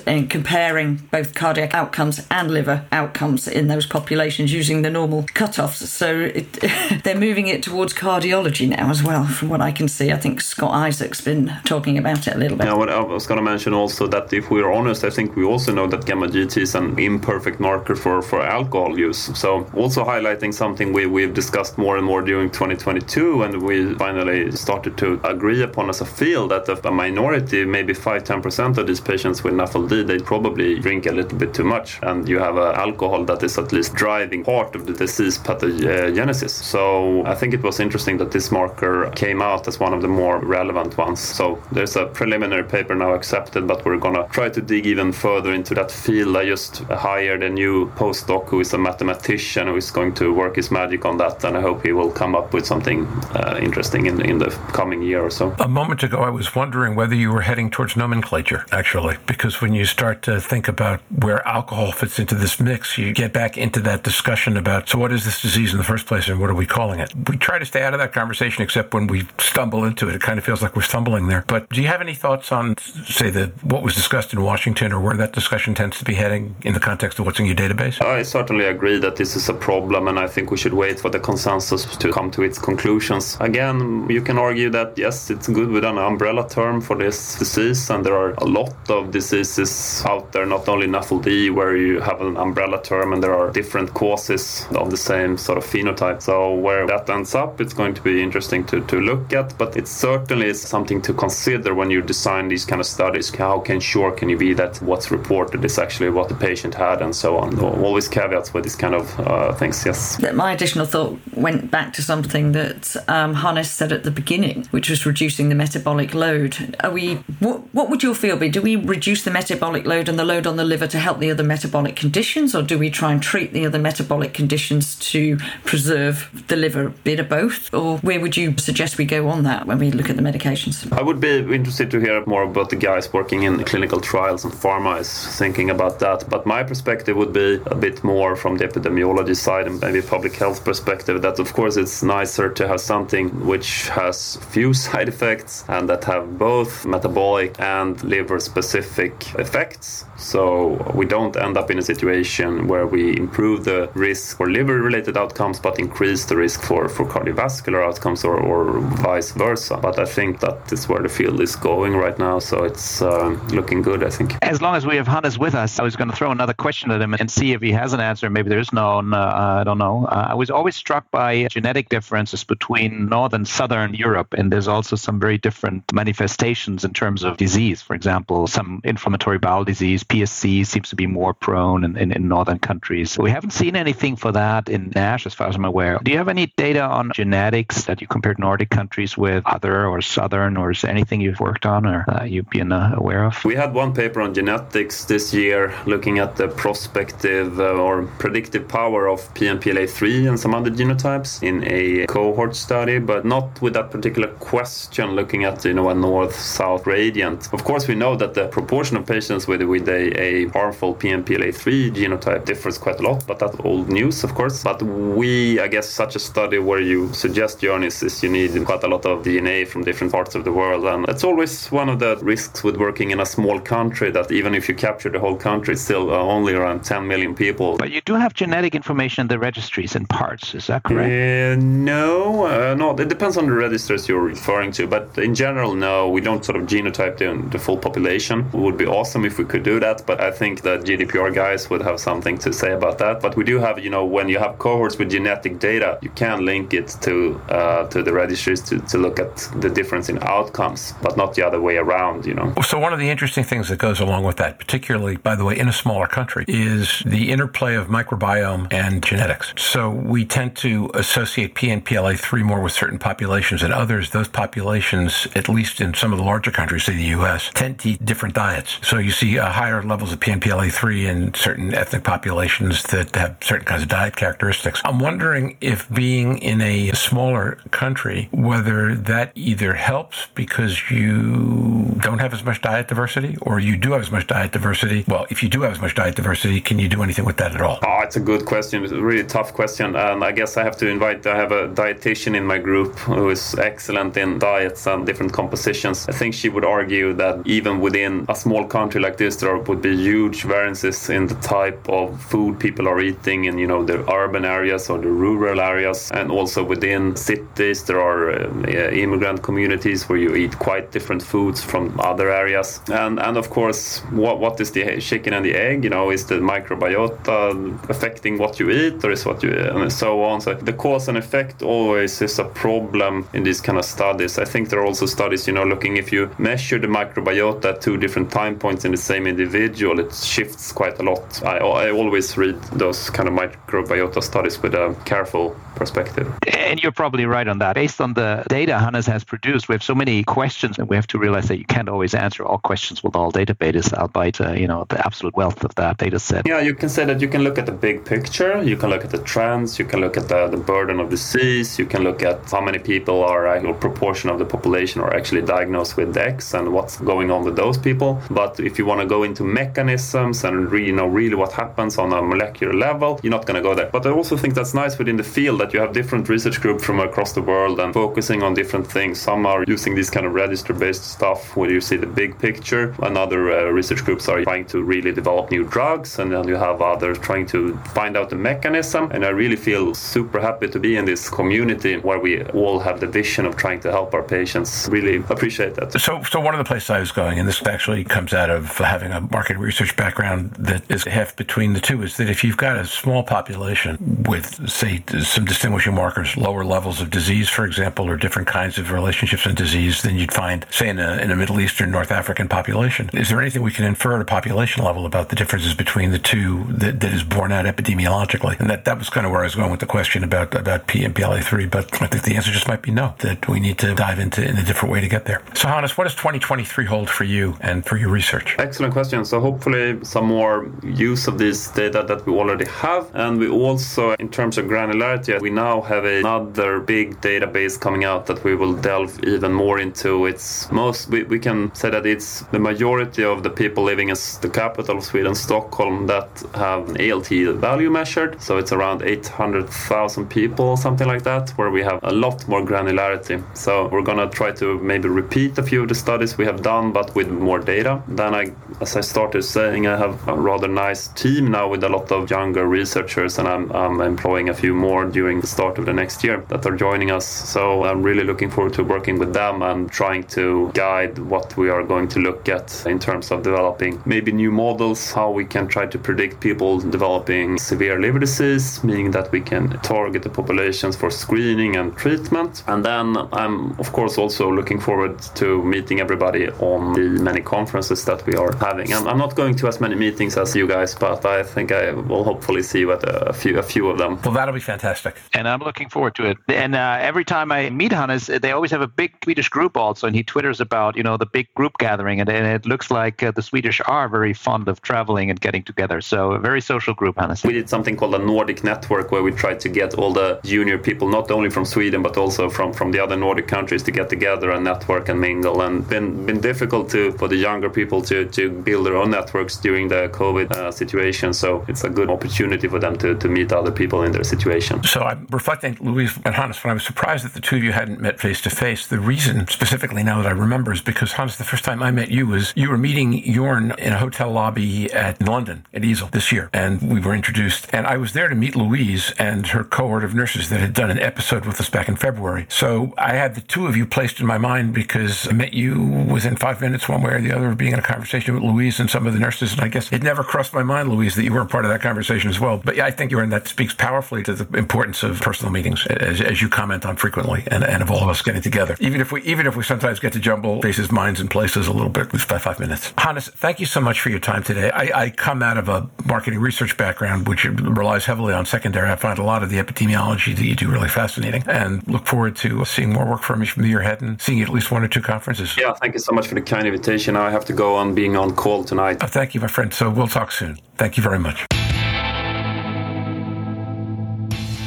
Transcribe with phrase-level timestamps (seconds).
[0.06, 5.86] and comparing both cardiac outcomes and liver outcomes in those populations using the normal cutoffs.
[5.86, 6.52] So it,
[7.04, 10.12] they're moving it towards cardiology now as well, from what I can see.
[10.12, 12.66] I think Scott Isaac's been talking about it a little bit.
[12.66, 15.44] Yeah, what I was going to mention also that if we're honest, I think we
[15.44, 19.36] also know that gamma GT is an imperfect marker for, for alcohol use.
[19.38, 24.52] So also highlighting something we, we've discussed more and more during 2022, and we finally
[24.52, 29.42] started to agree upon as a field that a minority, maybe 5-10% of these patients
[29.42, 33.24] with NAFLD, they probably drink a little bit too much, and you have uh, alcohol
[33.24, 36.50] that is at least driving part of the disease pathogenesis.
[36.50, 40.08] So I think it was interesting that this marker came out as one of the
[40.08, 41.20] more relevant ones.
[41.20, 45.52] So there's a preliminary paper now accepted, but we're gonna try to dig even further
[45.52, 46.36] into that field.
[46.36, 50.56] I just hired a new postdoc who is a mathematician who is going to work
[50.56, 54.06] his magic on that, and I hope he will come up with something uh, interesting
[54.06, 55.54] in, in the coming year or so.
[55.58, 59.72] A moment ago, I was wondering whether you were heading towards nomenclature, actually, because when
[59.72, 63.80] you start to think about where alcohol fits into this mix, you get back into
[63.80, 66.54] that discussion about so what is this disease in the first place and what are
[66.54, 67.12] we calling it?
[67.28, 70.14] We try to stay out of that conversation, except when we stumble into it.
[70.14, 71.44] It kind of feels like we're stumbling there.
[71.46, 75.00] But do you have any thoughts on, say, the what was discussed in Washington or
[75.00, 78.02] where that discussion tends to be heading in the context of what's in your database?
[78.02, 81.10] I certainly agree that this is a problem, and I think we should wait for
[81.10, 83.36] the consensus to come to its conclusions.
[83.40, 87.90] Again, you can argue that yes, it's good with an umbrella term for this disease,
[87.90, 92.20] and there are a lot of diseases out there, not only NAFLD, where you have
[92.20, 96.22] an umbrella term and there are different causes of the same sort of phenotype.
[96.22, 99.76] So where that ends up, it's going to be interesting to, to look at, but
[99.76, 103.34] it certainly is something to consider when you design these kind of studies.
[103.34, 107.02] How can sure can you be that what's reported is actually what the patient had
[107.02, 107.58] and so on?
[107.58, 110.20] Always caveats with these kind of uh, things, yes.
[110.32, 114.90] My additional thought went back to something that um, Hannes said at the beginning, which
[114.90, 116.76] was reducing the metabolic load.
[116.80, 117.14] Are we?
[117.40, 118.48] What, what would your feel be?
[118.48, 121.30] Do we reduce the metabolic load and the load on the liver to help the
[121.30, 126.44] other metabolic conditions, or do we try and treat the other metabolic conditions to preserve
[126.48, 126.86] the liver?
[126.86, 129.90] A Bit of both, or where would you suggest we go on that when we
[129.90, 130.92] look at the medications?
[130.92, 134.52] I would be interested to hear more about the guys working in clinical trials and
[134.52, 136.28] pharma is thinking about that.
[136.28, 140.34] But my perspective would be a bit more from the epidemiology side and maybe public
[140.34, 141.22] health perspective.
[141.22, 146.04] That of course it's nicer to have something which has few side effects and that
[146.04, 149.05] have both metabolic and liver specific
[149.38, 150.04] effects.
[150.16, 154.80] So we don't end up in a situation where we improve the risk for liver
[154.80, 159.76] related outcomes but increase the risk for, for cardiovascular outcomes or, or vice versa.
[159.76, 162.38] But I think that is where the field is going right now.
[162.38, 164.36] So it's uh, looking good, I think.
[164.42, 166.90] As long as we have Hannes with us, I was going to throw another question
[166.90, 168.30] at him and see if he has an answer.
[168.30, 170.06] Maybe there's no, no uh, I don't know.
[170.06, 174.34] Uh, I was always struck by genetic differences between North and Southern Europe.
[174.34, 177.82] And there's also some very different manifestations in terms of disease.
[177.82, 182.28] For example, some inflammatory bowel disease, PSC, seems to be more prone in, in, in
[182.28, 183.18] northern countries.
[183.18, 186.00] We haven't seen anything for that in NASH, as far as I'm aware.
[186.02, 190.00] Do you have any data on genetics that you compared Nordic countries with other or
[190.00, 193.44] Southern, or is there anything you've worked on or uh, you've been uh, aware of?
[193.44, 198.66] We had one paper on genetics this year looking at the prospective uh, or predictive
[198.66, 203.90] power of PNPLA3 and some other genotypes in a cohort study, but not with that
[203.90, 207.52] particular question looking at you know a north-south gradient.
[207.52, 211.92] Of course, we know that the proportion of patients with with a, a harmful PNPLA3
[211.92, 214.62] genotype differs quite a lot, but that's old news, of course.
[214.62, 218.84] But we, I guess, such a study where you suggest journeys is you need quite
[218.84, 221.98] a lot of DNA from different parts of the world, and it's always one of
[221.98, 225.36] the risks with working in a small country that even if you capture the whole
[225.36, 227.76] country, it's still uh, only around 10 million people.
[227.76, 231.10] But you do have genetic information in the registries in parts, is that correct?
[231.10, 232.96] Uh, no, uh, no.
[232.96, 236.10] It depends on the registers you're referring to, but in general, no.
[236.10, 238.40] We don't sort of genotype the, the full population.
[238.52, 241.70] It would be awesome if we could do that, but I think the GDPR guys
[241.70, 243.20] would have something to say about that.
[243.20, 246.44] But we do have, you know, when you have cohorts with genetic data, you can
[246.44, 250.94] link it to uh, to the registries to, to look at the difference in outcomes,
[251.02, 252.54] but not the other way around, you know.
[252.62, 255.58] So one of the interesting things that goes along with that, particularly, by the way,
[255.58, 259.52] in a smaller country, is the interplay of microbiome and genetics.
[259.56, 264.10] So we tend to associate PNPLA3 more with certain populations and others.
[264.10, 267.90] Those populations, at least in some of the larger countries, say the U.S., tend to
[267.90, 268.65] eat different diets.
[268.82, 273.66] So you see uh, higher levels of PNPLA3 in certain ethnic populations that have certain
[273.66, 274.80] kinds of diet characteristics.
[274.84, 282.18] I'm wondering if being in a smaller country, whether that either helps because you don't
[282.18, 285.04] have as much diet diversity or you do have as much diet diversity.
[285.08, 287.54] Well, if you do have as much diet diversity, can you do anything with that
[287.54, 287.78] at all?
[287.82, 288.82] Oh, it's a good question.
[288.84, 289.96] It's a really tough question.
[289.96, 293.30] And I guess I have to invite, I have a dietitian in my group who
[293.30, 296.08] is excellent in diets and different compositions.
[296.08, 299.82] I think she would argue that even within a small country like this, there would
[299.82, 303.98] be huge variances in the type of food people are eating in, you know, the
[304.12, 306.10] urban areas or the rural areas.
[306.12, 311.62] And also within cities, there are uh, immigrant communities where you eat quite different foods
[311.62, 312.80] from other areas.
[312.88, 315.84] And, and of course, what, what is the chicken and the egg?
[315.84, 320.22] You know, is the microbiota affecting what you eat or is what you, and so
[320.22, 320.40] on.
[320.40, 324.38] So the cause and effect always is a problem in these kind of studies.
[324.38, 327.80] I think there are also studies, you know, looking if you measure the microbiota at
[327.80, 331.42] two different time points in the same individual, it shifts quite a lot.
[331.44, 336.32] I, I always read those kind of microbiota studies with a careful perspective.
[336.48, 337.74] And you're probably right on that.
[337.74, 341.06] Based on the data Hannes has produced, we have so many questions, and we have
[341.08, 344.66] to realize that you can't always answer all questions with all databases, albeit uh, you
[344.66, 346.46] know the absolute wealth of that data set.
[346.46, 349.04] Yeah, you can say that you can look at the big picture, you can look
[349.04, 352.22] at the trends, you can look at the, the burden of disease, you can look
[352.22, 356.54] at how many people are, or proportion of the population are actually diagnosed with X
[356.54, 358.20] and what's going on with those people.
[358.30, 362.12] But if you want to go into mechanisms and really know really what happens on
[362.12, 363.90] a molecular level, you're not going to go there.
[363.90, 366.84] But I also think that's nice within the field that you have different research groups
[366.84, 369.20] from across the world and focusing on different things.
[369.20, 373.16] Some are using this kind of register-based stuff where you see the big picture, and
[373.16, 376.80] other uh, research groups are trying to really develop new drugs, and then you have
[376.82, 379.10] others trying to find out the mechanism.
[379.12, 383.00] And I really feel super happy to be in this community where we all have
[383.00, 384.88] the vision of trying to help our patients.
[384.90, 385.92] Really appreciate that.
[386.00, 388.78] So, so one of the places I was going, and this actually comes out of
[388.78, 392.56] having a market research background that is half between the two, is that if you've
[392.56, 398.08] got a small population with, say, some distinguishing markers, lower levels of disease, for example,
[398.08, 401.36] or different kinds of relationships in disease than you'd find, say, in a, in a
[401.36, 403.10] Middle Eastern, North African population.
[403.12, 406.18] Is there anything we can infer at a population level about the differences between the
[406.18, 408.58] two that, that is borne out epidemiologically?
[408.58, 410.88] And that, that was kind of where I was going with the question about, about
[410.88, 414.18] PNPLA3, but I think the answer just might be no, that we need to dive
[414.18, 415.42] into in a different way to get there.
[415.52, 418.56] So, Hannes, what does 2023 hold for you and for your research?
[418.58, 419.24] Excellent question.
[419.24, 423.10] So, hopefully, some more use of this data that we already have.
[423.14, 428.26] And we also, in terms of granularity, we now have another big database coming out
[428.26, 430.26] that we will delve even more into.
[430.26, 434.16] It's most, we, we can say that it's the majority of the people living in
[434.40, 438.40] the capital of Sweden, Stockholm, that have an ALT value measured.
[438.40, 443.42] So it's around 800,000 people, something like that, where we have a lot more granularity.
[443.56, 446.62] So we're going to try to maybe repeat a few of the studies we have
[446.62, 447.95] done, but with more data.
[448.08, 451.88] Then I, as I started saying, I have a rather nice team now with a
[451.88, 455.86] lot of younger researchers, and I'm, I'm employing a few more during the start of
[455.86, 457.26] the next year that are joining us.
[457.26, 461.70] So I'm really looking forward to working with them and trying to guide what we
[461.70, 465.66] are going to look at in terms of developing maybe new models, how we can
[465.68, 470.96] try to predict people developing severe liver disease, meaning that we can target the populations
[470.96, 472.62] for screening and treatment.
[472.66, 477.85] And then I'm, of course, also looking forward to meeting everybody on the many conferences
[477.88, 478.92] that we are having.
[478.92, 481.92] I'm, I'm not going to as many meetings as you guys, but I think I
[481.92, 484.20] will hopefully see you at a few, a few of them.
[484.22, 485.16] Well, that'll be fantastic.
[485.32, 486.38] And I'm looking forward to it.
[486.48, 490.06] And uh, every time I meet Hannes, they always have a big Swedish group also,
[490.06, 493.22] and he twitters about you know the big group gathering, and, and it looks like
[493.22, 496.00] uh, the Swedish are very fond of traveling and getting together.
[496.00, 497.42] So a very social group, Hannes.
[497.42, 500.78] We did something called a Nordic network where we tried to get all the junior
[500.78, 504.08] people, not only from Sweden but also from from the other Nordic countries, to get
[504.08, 505.62] together and network and mingle.
[505.62, 509.54] And been been difficult to for the younger people to to build their own networks
[509.66, 511.28] during the COVID uh, situation.
[511.42, 514.82] So it's a good opportunity for them to to meet other people in their situation.
[514.82, 517.72] So I'm reflecting, Louise and Hannes, when I was surprised that the two of you
[517.72, 518.86] hadn't met face to face.
[518.86, 522.10] The reason, specifically now that I remember, is because Hannes, the first time I met
[522.10, 526.32] you was you were meeting Jorn in a hotel lobby at London at EASL this
[526.32, 527.68] year, and we were introduced.
[527.72, 530.90] And I was there to meet Louise and her cohort of nurses that had done
[530.90, 532.46] an episode with us back in February.
[532.48, 535.82] So I had the two of you placed in my mind because I met you
[536.10, 538.80] within five minutes, one way or the other, of being in a conversation with Louise
[538.80, 539.52] and some of the nurses.
[539.52, 541.80] And I guess it never crossed my mind, Louise, that you weren't part of that
[541.80, 542.60] conversation as well.
[542.62, 545.86] But yeah, I think you're in that speaks powerfully to the importance of personal meetings,
[545.86, 548.76] as, as you comment on frequently, and, and of all of us getting together.
[548.80, 551.72] Even if we even if we sometimes get to jumble faces, minds, and places a
[551.72, 552.92] little bit, by five minutes.
[552.98, 554.70] Hannes, thank you so much for your time today.
[554.70, 558.90] I, I come out of a marketing research background, which relies heavily on secondary.
[558.90, 562.36] I find a lot of the epidemiology that you do really fascinating, and look forward
[562.36, 564.82] to seeing more work from you from your head and seeing you at least one
[564.82, 565.56] or two conferences.
[565.56, 567.16] Yeah, thank you so much for the kind invitation.
[567.16, 568.98] I have to go on being on call tonight.
[569.00, 569.72] Oh, thank you, my friend.
[569.72, 570.58] So we'll talk soon.
[570.76, 571.44] Thank you very much.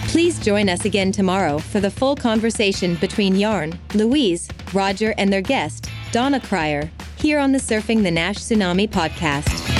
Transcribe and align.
Please 0.09 0.39
join 0.39 0.69
us 0.69 0.85
again 0.85 1.11
tomorrow 1.11 1.59
for 1.59 1.79
the 1.79 1.91
full 1.91 2.15
conversation 2.15 2.95
between 2.95 3.35
Jörn, 3.35 3.77
Louise, 3.93 4.49
Roger, 4.73 5.13
and 5.17 5.31
their 5.31 5.41
guest, 5.41 5.89
Donna 6.11 6.39
Cryer, 6.39 6.89
here 7.17 7.37
on 7.37 7.51
the 7.51 7.59
Surfing 7.59 8.01
the 8.01 8.11
Nash 8.11 8.37
Tsunami 8.37 8.89
podcast. 8.89 9.78